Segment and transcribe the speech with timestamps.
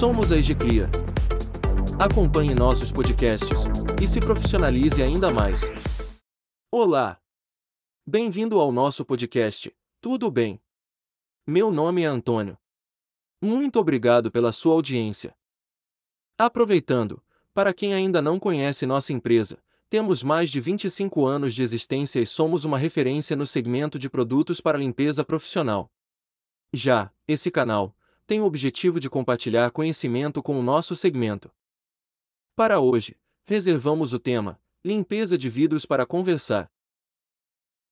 [0.00, 0.88] Somos a Egicria.
[1.98, 3.64] Acompanhe nossos podcasts
[4.02, 5.60] e se profissionalize ainda mais.
[6.72, 7.20] Olá!
[8.06, 9.70] Bem-vindo ao nosso podcast.
[10.00, 10.58] Tudo bem?
[11.46, 12.56] Meu nome é Antônio.
[13.42, 15.36] Muito obrigado pela sua audiência.
[16.38, 17.22] Aproveitando,
[17.52, 22.26] para quem ainda não conhece nossa empresa, temos mais de 25 anos de existência e
[22.26, 25.92] somos uma referência no segmento de produtos para limpeza profissional.
[26.72, 27.94] Já, esse canal
[28.30, 31.52] tem o objetivo de compartilhar conhecimento com o nosso segmento.
[32.54, 36.70] Para hoje, reservamos o tema Limpeza de vidros para conversar.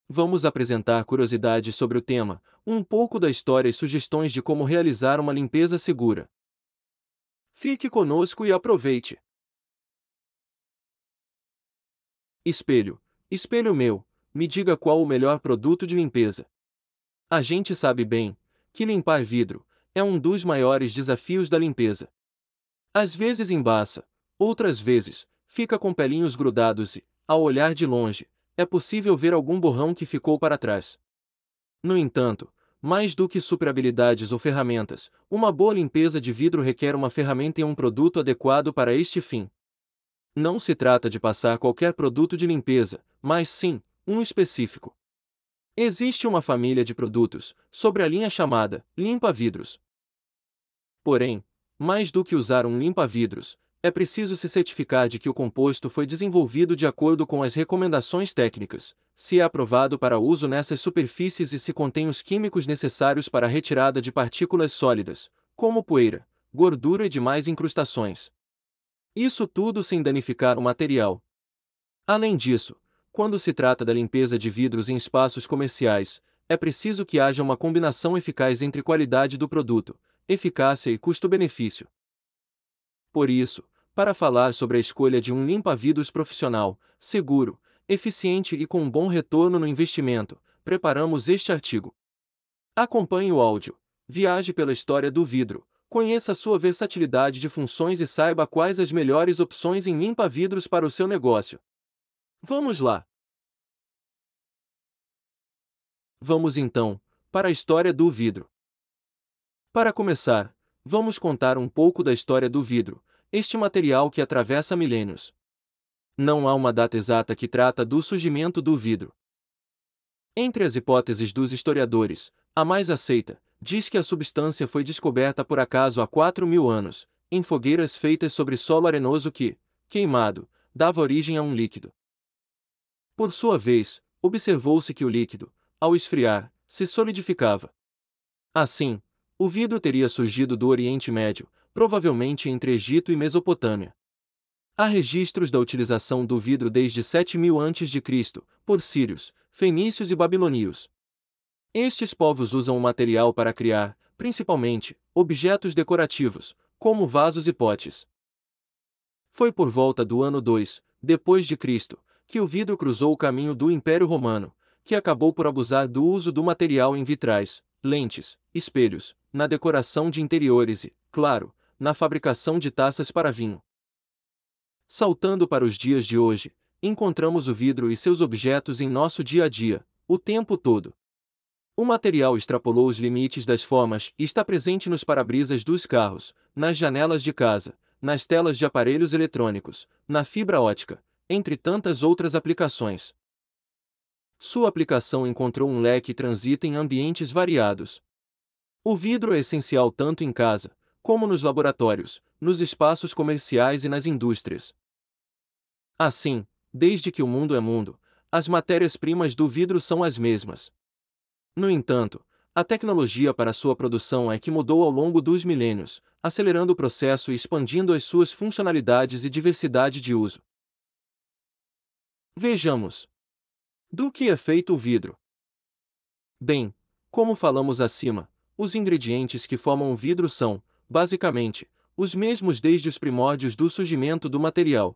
[0.09, 5.19] Vamos apresentar curiosidades sobre o tema, um pouco da história e sugestões de como realizar
[5.19, 6.31] uma limpeza segura.
[7.51, 9.21] Fique conosco e aproveite!
[12.45, 13.03] Espelho.
[13.29, 16.49] Espelho meu, me diga qual o melhor produto de limpeza.
[17.29, 18.39] A gente sabe bem
[18.73, 22.09] que limpar vidro é um dos maiores desafios da limpeza.
[22.95, 24.07] Às vezes embaça,
[24.39, 29.59] outras vezes fica com pelinhos grudados e, ao olhar de longe, é possível ver algum
[29.61, 30.99] borrão que ficou para trás.
[31.83, 37.11] No entanto, mais do que superabilidades ou ferramentas, uma boa limpeza de vidro requer uma
[37.11, 39.51] ferramenta e um produto adequado para este fim.
[40.35, 44.97] Não se trata de passar qualquer produto de limpeza, mas sim, um específico.
[45.77, 49.81] Existe uma família de produtos, sobre a linha chamada limpa-vidros.
[51.03, 51.45] Porém,
[51.79, 56.05] mais do que usar um limpa-vidros, é preciso se certificar de que o composto foi
[56.05, 61.59] desenvolvido de acordo com as recomendações técnicas, se é aprovado para uso nessas superfícies e
[61.59, 67.09] se contém os químicos necessários para a retirada de partículas sólidas, como poeira, gordura e
[67.09, 68.31] demais incrustações.
[69.15, 71.23] Isso tudo sem danificar o material.
[72.07, 72.77] Além disso,
[73.13, 77.57] quando se trata da limpeza de vidros em espaços comerciais, é preciso que haja uma
[77.57, 81.89] combinação eficaz entre qualidade do produto, eficácia e custo-benefício.
[83.13, 88.83] Por isso, para falar sobre a escolha de um limpa-vidros profissional, seguro, eficiente e com
[88.83, 91.97] um bom retorno no investimento, preparamos este artigo.
[92.77, 93.77] Acompanhe o áudio.
[94.07, 99.41] Viaje pela história do vidro, Conheça sua versatilidade de funções e saiba quais as melhores
[99.41, 101.59] opções em limpa-vidros para o seu negócio.
[102.43, 103.07] Vamos lá!
[106.21, 107.01] Vamos então
[107.33, 108.51] para a história do vidro.
[109.71, 115.35] Para começar, vamos contar um pouco da história do vidro, este material que atravessa milênios.
[116.17, 119.15] Não há uma data exata que trata do surgimento do vidro.
[120.35, 125.59] Entre as hipóteses dos historiadores, a mais aceita diz que a substância foi descoberta por
[125.59, 131.37] acaso há 4 mil anos, em fogueiras feitas sobre solo arenoso que, queimado, dava origem
[131.37, 131.93] a um líquido.
[133.15, 137.71] Por sua vez, observou-se que o líquido, ao esfriar, se solidificava.
[138.55, 139.03] Assim,
[139.41, 143.95] o vidro teria surgido do Oriente Médio, provavelmente entre Egito e Mesopotâmia.
[144.77, 148.03] Há registros da utilização do vidro desde 7000 a.C.,
[148.67, 150.91] por sírios, fenícios e babilônios.
[151.73, 158.09] Estes povos usam o material para criar, principalmente, objetos decorativos, como vasos e potes.
[159.31, 161.97] Foi por volta do ano 2, depois de Cristo,
[162.27, 166.33] que o vidro cruzou o caminho do Império Romano, que acabou por abusar do uso
[166.33, 172.71] do material em vitrais, lentes, espelhos, na decoração de interiores e, claro, na fabricação de
[172.71, 173.63] taças para vinho.
[174.87, 179.45] Saltando para os dias de hoje, encontramos o vidro e seus objetos em nosso dia
[179.45, 180.95] a dia, o tempo todo.
[181.77, 186.77] O material extrapolou os limites das formas e está presente nos para-brisas dos carros, nas
[186.77, 193.15] janelas de casa, nas telas de aparelhos eletrônicos, na fibra ótica, entre tantas outras aplicações.
[194.39, 198.01] Sua aplicação encontrou um leque e transita em ambientes variados.
[198.85, 200.71] O vidro é essencial tanto em casa,
[201.03, 204.73] como nos laboratórios, nos espaços comerciais e nas indústrias.
[205.99, 207.99] Assim, desde que o mundo é mundo,
[208.31, 210.71] as matérias-primas do vidro são as mesmas.
[211.57, 216.73] No entanto, a tecnologia para sua produção é que mudou ao longo dos milênios, acelerando
[216.73, 220.41] o processo e expandindo as suas funcionalidades e diversidade de uso.
[222.37, 223.09] Vejamos.
[223.91, 225.19] Do que é feito o vidro?
[226.39, 226.75] Bem,
[227.11, 232.99] como falamos acima, os ingredientes que formam o vidro são, basicamente, os mesmos desde os
[232.99, 234.95] primórdios do surgimento do material.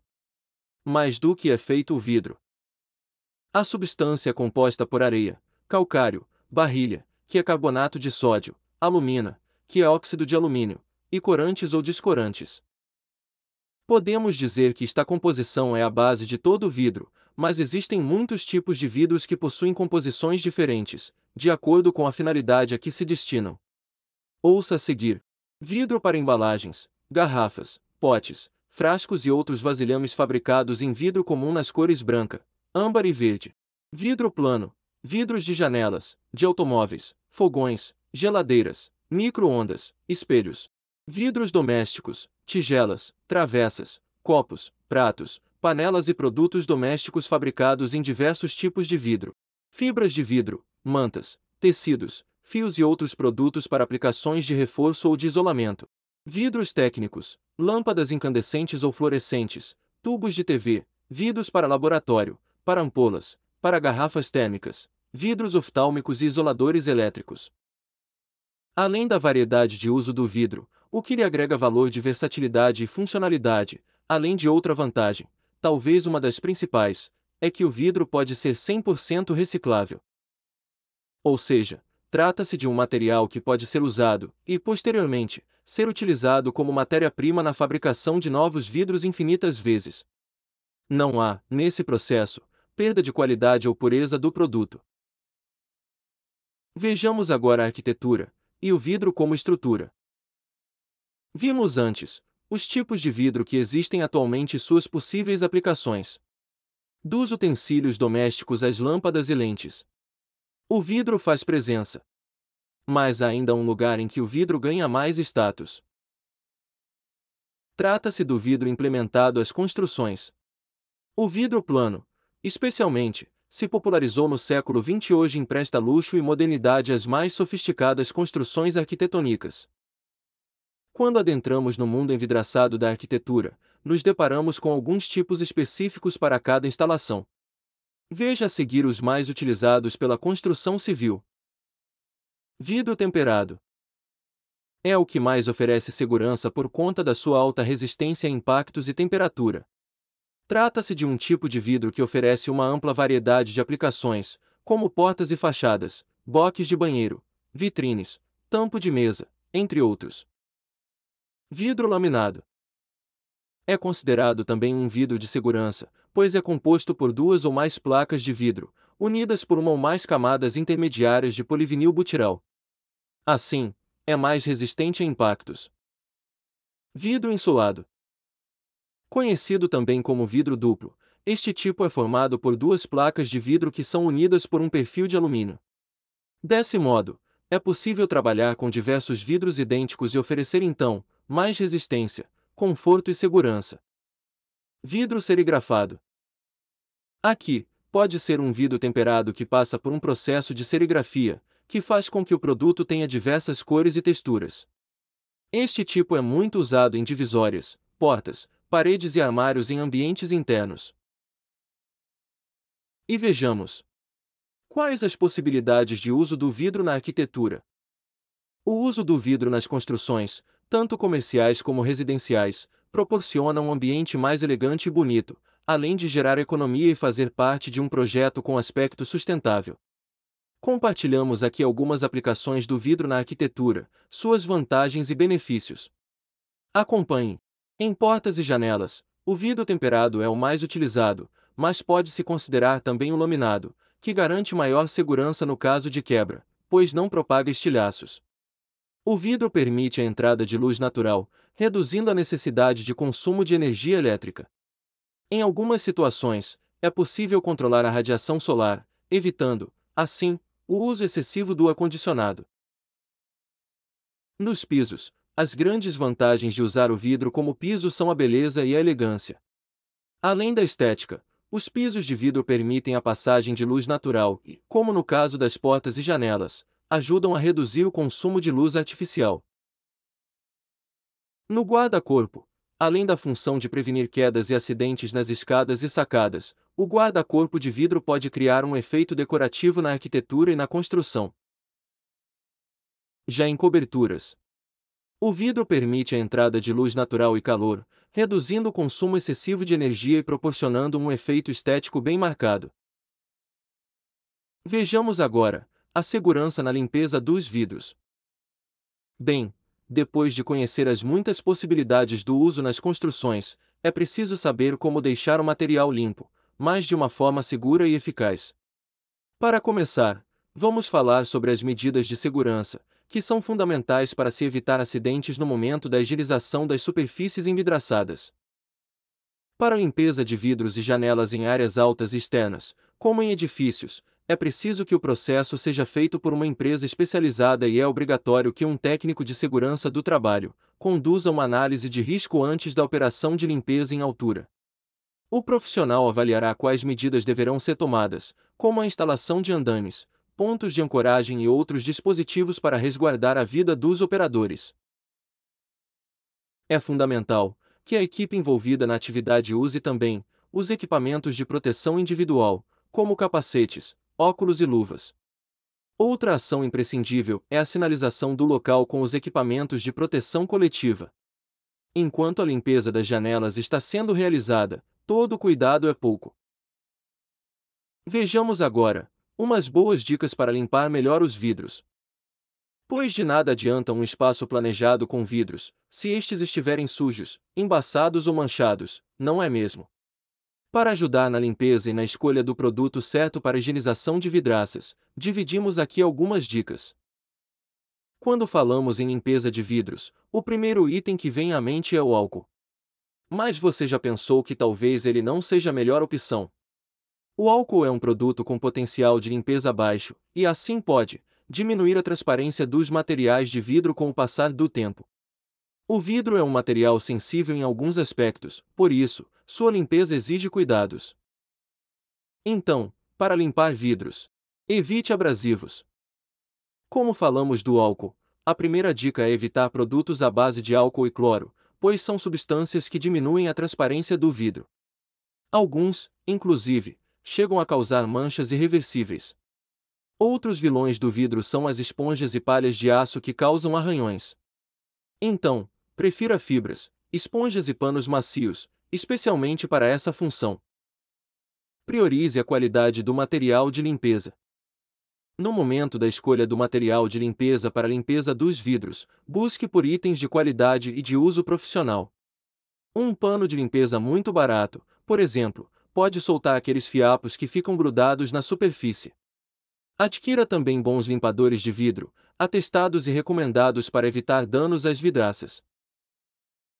[0.85, 2.39] Mas do que é feito o vidro?
[3.50, 9.81] A substância é composta por areia, calcário, barrilha, que é carbonato de sódio, alumina, que
[9.81, 10.79] é óxido de alumínio,
[11.11, 12.62] e corantes ou descorantes.
[13.87, 18.44] Podemos dizer que esta composição é a base de todo o vidro, mas existem muitos
[18.44, 23.05] tipos de vidros que possuem composições diferentes, de acordo com a finalidade a que se
[23.05, 23.58] destinam.
[24.43, 25.23] Ouça a seguir:
[25.61, 32.02] vidro para embalagens, garrafas, potes, frascos e outros vasilhames fabricados em vidro comum nas cores
[32.02, 32.44] branca,
[32.75, 33.55] âmbar e verde.
[33.93, 40.70] Vidro plano, vidros de janelas, de automóveis, fogões, geladeiras, micro-ondas, espelhos.
[41.06, 48.99] Vidros domésticos, tigelas, travessas, copos, pratos, panelas e produtos domésticos fabricados em diversos tipos de
[48.99, 49.32] vidro.
[49.70, 55.29] Fibras de vidro, mantas, tecidos, fios e outros produtos para aplicações de reforço ou de
[55.29, 55.88] isolamento.
[56.26, 63.79] Vidros técnicos, lâmpadas incandescentes ou fluorescentes, tubos de TV, vidros para laboratório, para ampolas, para
[63.79, 67.53] garrafas térmicas, vidros oftálmicos e isoladores elétricos.
[68.75, 72.88] Além da variedade de uso do vidro, o que lhe agrega valor de versatilidade e
[72.88, 75.29] funcionalidade, além de outra vantagem,
[75.62, 77.09] talvez uma das principais,
[77.41, 80.03] é que o vidro pode ser 100% reciclável.
[81.23, 86.73] Ou seja, trata-se de um material que pode ser usado, e, posteriormente, ser utilizado como
[86.73, 90.05] matéria-prima na fabricação de novos vidros infinitas vezes.
[90.91, 92.43] Não há, nesse processo,
[92.75, 94.82] perda de qualidade ou pureza do produto.
[96.75, 99.94] Vejamos agora a arquitetura e o vidro como estrutura.
[101.32, 102.20] Vimos antes
[102.54, 106.19] os tipos de vidro que existem atualmente e suas possíveis aplicações.
[107.02, 109.87] Dos utensílios domésticos às lâmpadas e lentes.
[110.69, 112.04] O vidro faz presença,
[112.87, 115.82] mas há ainda um lugar em que o vidro ganha mais status.
[117.75, 120.31] Trata-se do vidro implementado às construções.
[121.16, 122.06] O vidro plano,
[122.44, 128.12] especialmente, se popularizou no século XX e hoje empresta luxo e modernidade às mais sofisticadas
[128.12, 129.71] construções arquitetônicas.
[130.93, 136.69] Quando adentramos no mundo envidraçado da arquitetura, nos deparamos com alguns tipos específicos para cada
[136.69, 137.27] instalação.
[138.11, 141.25] Veja a seguir os mais utilizados pela construção civil.
[142.61, 143.59] Vidro temperado.
[144.85, 148.93] É o que mais oferece segurança por conta da sua alta resistência a impactos e
[148.93, 149.67] temperatura.
[150.47, 155.31] Trata-se de um tipo de vidro que oferece uma ampla variedade de aplicações, como portas
[155.31, 160.27] e fachadas, boques de banheiro, vitrines, tampo de mesa, entre outros.
[161.54, 162.43] Vidro laminado.
[163.66, 168.22] É considerado também um vidro de segurança, pois é composto por duas ou mais placas
[168.22, 172.43] de vidro, unidas por uma ou mais camadas intermediárias de polivinil butiral.
[173.26, 173.75] Assim,
[174.06, 175.70] é mais resistente a impactos.
[176.94, 177.84] Vidro insulado.
[179.10, 180.96] Conhecido também como vidro duplo,
[181.26, 185.06] este tipo é formado por duas placas de vidro que são unidas por um perfil
[185.06, 185.60] de alumínio.
[186.43, 187.20] Desse modo,
[187.50, 193.82] é possível trabalhar com diversos vidros idênticos e oferecer então mais resistência, conforto e segurança.
[194.82, 196.00] Vidro serigrafado.
[197.22, 202.08] Aqui, pode ser um vidro temperado que passa por um processo de serigrafia, que faz
[202.08, 204.66] com que o produto tenha diversas cores e texturas.
[205.52, 210.94] Este tipo é muito usado em divisórias, portas, paredes e armários em ambientes internos.
[213.08, 213.84] E vejamos.
[214.69, 217.62] Quais as possibilidades de uso do vidro na arquitetura?
[218.64, 220.42] O uso do vidro nas construções,
[220.72, 226.90] tanto comerciais como residenciais, proporciona um ambiente mais elegante e bonito, além de gerar economia
[226.90, 229.76] e fazer parte de um projeto com aspecto sustentável.
[230.62, 235.90] Compartilhamos aqui algumas aplicações do vidro na arquitetura, suas vantagens e benefícios.
[236.72, 237.38] Acompanhe.
[237.78, 243.12] Em portas e janelas, o vidro temperado é o mais utilizado, mas pode-se considerar também
[243.12, 248.22] o laminado, que garante maior segurança no caso de quebra, pois não propaga estilhaços.
[249.05, 253.99] O vidro permite a entrada de luz natural, reduzindo a necessidade de consumo de energia
[253.99, 254.49] elétrica.
[255.29, 261.69] Em algumas situações, é possível controlar a radiação solar, evitando, assim, o uso excessivo do
[261.69, 262.47] ar-condicionado.
[264.39, 268.77] Nos pisos, as grandes vantagens de usar o vidro como piso são a beleza e
[268.77, 269.43] a elegância.
[270.21, 274.93] Além da estética, os pisos de vidro permitem a passagem de luz natural e, como
[274.93, 279.43] no caso das portas e janelas, ajudam a reduzir o consumo de luz artificial.
[281.49, 282.46] No guarda-corpo,
[282.79, 287.70] além da função de prevenir quedas e acidentes nas escadas e sacadas, o guarda-corpo de
[287.70, 291.34] vidro pode criar um efeito decorativo na arquitetura e na construção.
[293.27, 294.37] Já em coberturas,
[295.19, 299.72] o vidro permite a entrada de luz natural e calor, reduzindo o consumo excessivo de
[299.72, 302.70] energia e proporcionando um efeito estético bem marcado.
[304.67, 307.94] Vejamos agora a segurança na limpeza dos vidros.
[309.19, 309.53] Bem,
[309.87, 315.39] depois de conhecer as muitas possibilidades do uso nas construções, é preciso saber como deixar
[315.39, 318.55] o material limpo, mas de uma forma segura e eficaz.
[319.39, 324.81] Para começar, vamos falar sobre as medidas de segurança, que são fundamentais para se evitar
[324.81, 328.32] acidentes no momento da higienização das superfícies envidraçadas.
[329.58, 334.03] Para a limpeza de vidros e janelas em áreas altas e externas, como em edifícios,
[334.32, 338.65] é preciso que o processo seja feito por uma empresa especializada e é obrigatório que
[338.65, 343.46] um técnico de segurança do trabalho conduza uma análise de risco antes da operação de
[343.46, 344.48] limpeza em altura.
[345.31, 350.82] O profissional avaliará quais medidas deverão ser tomadas, como a instalação de andames, pontos de
[350.82, 354.74] ancoragem e outros dispositivos para resguardar a vida dos operadores.
[356.69, 362.65] É fundamental que a equipe envolvida na atividade use também os equipamentos de proteção individual,
[362.91, 365.14] como capacetes, óculos e luvas.
[365.98, 371.12] Outra ação imprescindível é a sinalização do local com os equipamentos de proteção coletiva.
[371.94, 376.34] Enquanto a limpeza das janelas está sendo realizada, todo cuidado é pouco.
[378.06, 381.84] Vejamos agora umas boas dicas para limpar melhor os vidros.
[382.86, 388.34] Pois de nada adianta um espaço planejado com vidros, se estes estiverem sujos, embaçados ou
[388.34, 389.88] manchados, não é mesmo?
[390.72, 395.79] Para ajudar na limpeza e na escolha do produto certo para higienização de vidraças, dividimos
[395.79, 396.96] aqui algumas dicas.
[398.19, 402.14] Quando falamos em limpeza de vidros, o primeiro item que vem à mente é o
[402.14, 402.48] álcool.
[403.29, 406.50] Mas você já pensou que talvez ele não seja a melhor opção?
[407.36, 412.02] O álcool é um produto com potencial de limpeza baixo, e assim pode diminuir a
[412.02, 415.06] transparência dos materiais de vidro com o passar do tempo.
[415.86, 421.17] O vidro é um material sensível em alguns aspectos, por isso, sua limpeza exige cuidados.
[422.44, 424.31] Então, para limpar vidros,
[424.69, 425.84] evite abrasivos.
[426.89, 431.11] Como falamos do álcool, a primeira dica é evitar produtos à base de álcool e
[431.11, 434.69] cloro, pois são substâncias que diminuem a transparência do vidro.
[435.51, 439.37] Alguns, inclusive, chegam a causar manchas irreversíveis.
[440.19, 444.37] Outros vilões do vidro são as esponjas e palhas de aço que causam arranhões.
[445.20, 450.61] Então, prefira fibras, esponjas e panos macios, especialmente para essa função.
[451.87, 454.32] Priorize a qualidade do material de limpeza.
[455.39, 459.87] No momento da escolha do material de limpeza para a limpeza dos vidros, busque por
[459.87, 462.13] itens de qualidade e de uso profissional.
[462.94, 468.31] Um pano de limpeza muito barato, por exemplo, pode soltar aqueles fiapos que ficam grudados
[468.31, 469.15] na superfície.
[469.99, 475.63] Adquira também bons limpadores de vidro, atestados e recomendados para evitar danos às vidraças.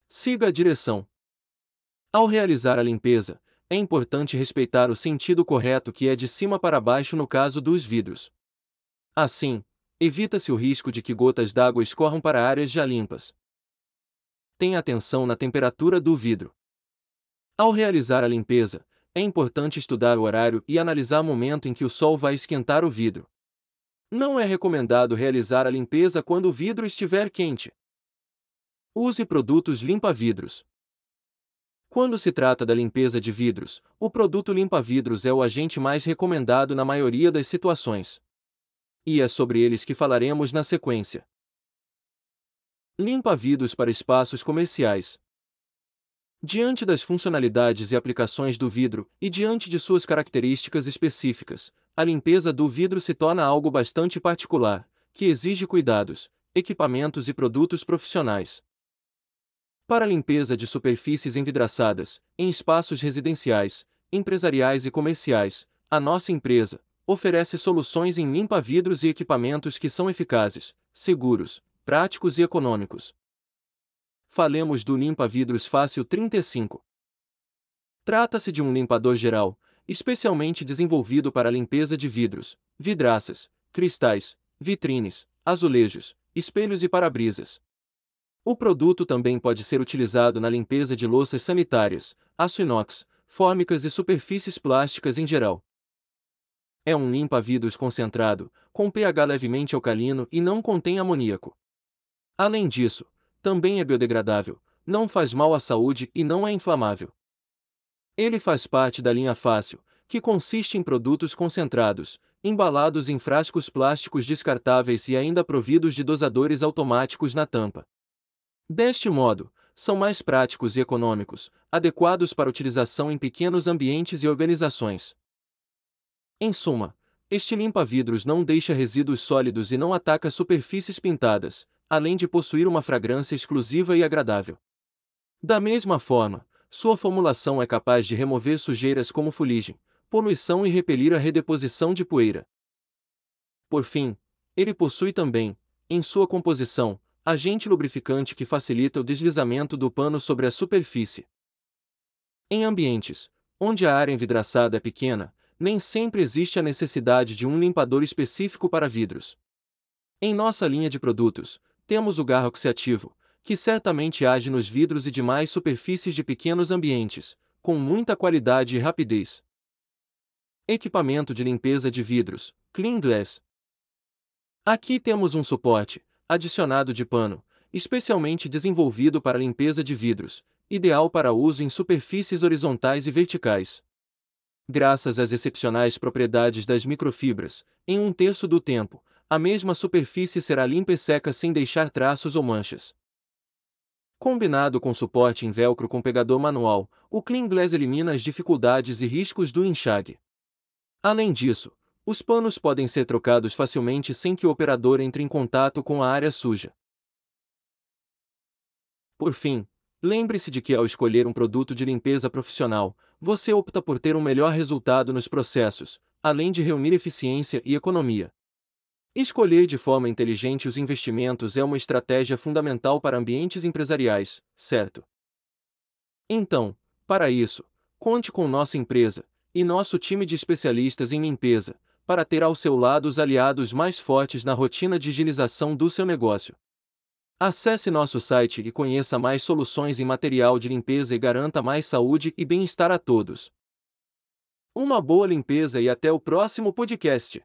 [0.07, 1.07] Siga a direção.
[2.13, 3.41] Ao realizar a limpeza,
[3.71, 7.87] é importante respeitar o sentido correto que é de cima para baixo no caso dos
[7.87, 8.31] vidros.
[9.17, 9.65] Assim,
[9.99, 13.35] evita-se o risco de que gotas d'água escorram para áreas já limpas.
[14.59, 16.55] Tenha atenção na temperatura do vidro.
[17.57, 21.85] Ao realizar a limpeza, é importante estudar o horário e analisar o momento em que
[21.85, 23.27] o sol vai esquentar o vidro.
[24.11, 27.73] Não é recomendado realizar a limpeza quando o vidro estiver quente.
[28.95, 30.63] Use produtos limpa-vidros.
[31.93, 36.75] Quando se trata da limpeza de vidros, o produto limpa-vidros é o agente mais recomendado
[36.75, 38.19] na maioria das situações.
[39.05, 41.23] E é sobre eles que falaremos na sequência.
[42.99, 45.21] Limpa-vidros para espaços comerciais.
[46.43, 52.55] Diante das funcionalidades e aplicações do vidro, e diante de suas características específicas, a limpeza
[52.55, 58.63] do vidro se torna algo bastante particular, que exige cuidados, equipamentos e produtos profissionais.
[59.93, 66.81] Para a limpeza de superfícies envidraçadas, em espaços residenciais, empresariais e comerciais, a nossa empresa
[67.07, 73.15] oferece soluções em limpa-vidros e equipamentos que são eficazes, seguros, práticos e econômicos.
[74.27, 76.83] Falemos do limpa-vidros Fácil 35.
[78.03, 85.27] Trata-se de um limpador geral, especialmente desenvolvido para a limpeza de vidros, vidraças, cristais, vitrines,
[85.45, 87.61] azulejos, espelhos e para-brisas.
[88.45, 93.91] O produto também pode ser utilizado na limpeza de louças sanitárias, aço inox, fórmicas e
[93.91, 95.65] superfícies plásticas em geral.
[96.85, 101.57] É um limpa-vidros concentrado, com pH levemente alcalino e não contém amoníaco.
[102.37, 103.07] Além disso,
[103.41, 107.13] também é biodegradável, não faz mal à saúde e não é inflamável.
[108.17, 114.27] Ele faz parte da linha Fácil, que consiste em produtos concentrados, embalados em frascos plásticos
[114.27, 117.87] descartáveis e ainda providos de dosadores automáticos na tampa.
[118.69, 125.17] Deste modo, são mais práticos e econômicos, adequados para utilização em pequenos ambientes e organizações.
[126.41, 126.97] Em suma,
[127.31, 132.83] este limpa-vidros não deixa resíduos sólidos e não ataca superfícies pintadas, além de possuir uma
[132.83, 134.59] fragrância exclusiva e agradável.
[135.43, 139.79] Da mesma forma, sua formulação é capaz de remover sujeiras como fuligem,
[140.09, 142.47] poluição e repelir a redeposição de poeira.
[143.69, 144.17] Por fim,
[144.57, 145.57] ele possui também,
[145.89, 151.27] em sua composição, agente lubrificante que facilita o deslizamento do pano sobre a superfície.
[152.51, 153.31] Em ambientes
[153.65, 158.69] onde a área envidraçada é pequena, nem sempre existe a necessidade de um limpador específico
[158.69, 159.39] para vidros.
[160.21, 165.13] Em nossa linha de produtos, temos o garro oxiativo, que certamente age nos vidros e
[165.13, 169.45] demais superfícies de pequenos ambientes, com muita qualidade e rapidez.
[170.67, 173.41] Equipamento de limpeza de vidros, Clean Glass.
[174.67, 181.33] Aqui temos um suporte, adicionado de pano, especialmente desenvolvido para limpeza de vidros, ideal para
[181.33, 183.83] uso em superfícies horizontais e verticais.
[184.69, 190.67] Graças às excepcionais propriedades das microfibras, em um terço do tempo, a mesma superfície será
[190.67, 192.95] limpa e seca sem deixar traços ou manchas.
[194.19, 199.07] Combinado com suporte em velcro com pegador manual, o Clean Glass elimina as dificuldades e
[199.07, 200.19] riscos do enxague.
[201.03, 201.73] Além disso,
[202.05, 206.11] os panos podem ser trocados facilmente sem que o operador entre em contato com a
[206.11, 206.75] área suja.
[209.17, 209.67] Por fim,
[210.03, 214.21] lembre-se de que ao escolher um produto de limpeza profissional, você opta por ter um
[214.21, 218.33] melhor resultado nos processos, além de reunir eficiência e economia.
[219.15, 225.05] Escolher de forma inteligente os investimentos é uma estratégia fundamental para ambientes empresariais, certo?
[226.29, 227.63] Então, para isso,
[227.99, 232.77] conte com nossa empresa e nosso time de especialistas em limpeza, para ter ao seu
[232.77, 236.55] lado os aliados mais fortes na rotina de higienização do seu negócio.
[237.41, 242.33] Acesse nosso site e conheça mais soluções em material de limpeza e garanta mais saúde
[242.39, 243.51] e bem-estar a todos.
[244.75, 247.43] Uma boa limpeza e até o próximo podcast.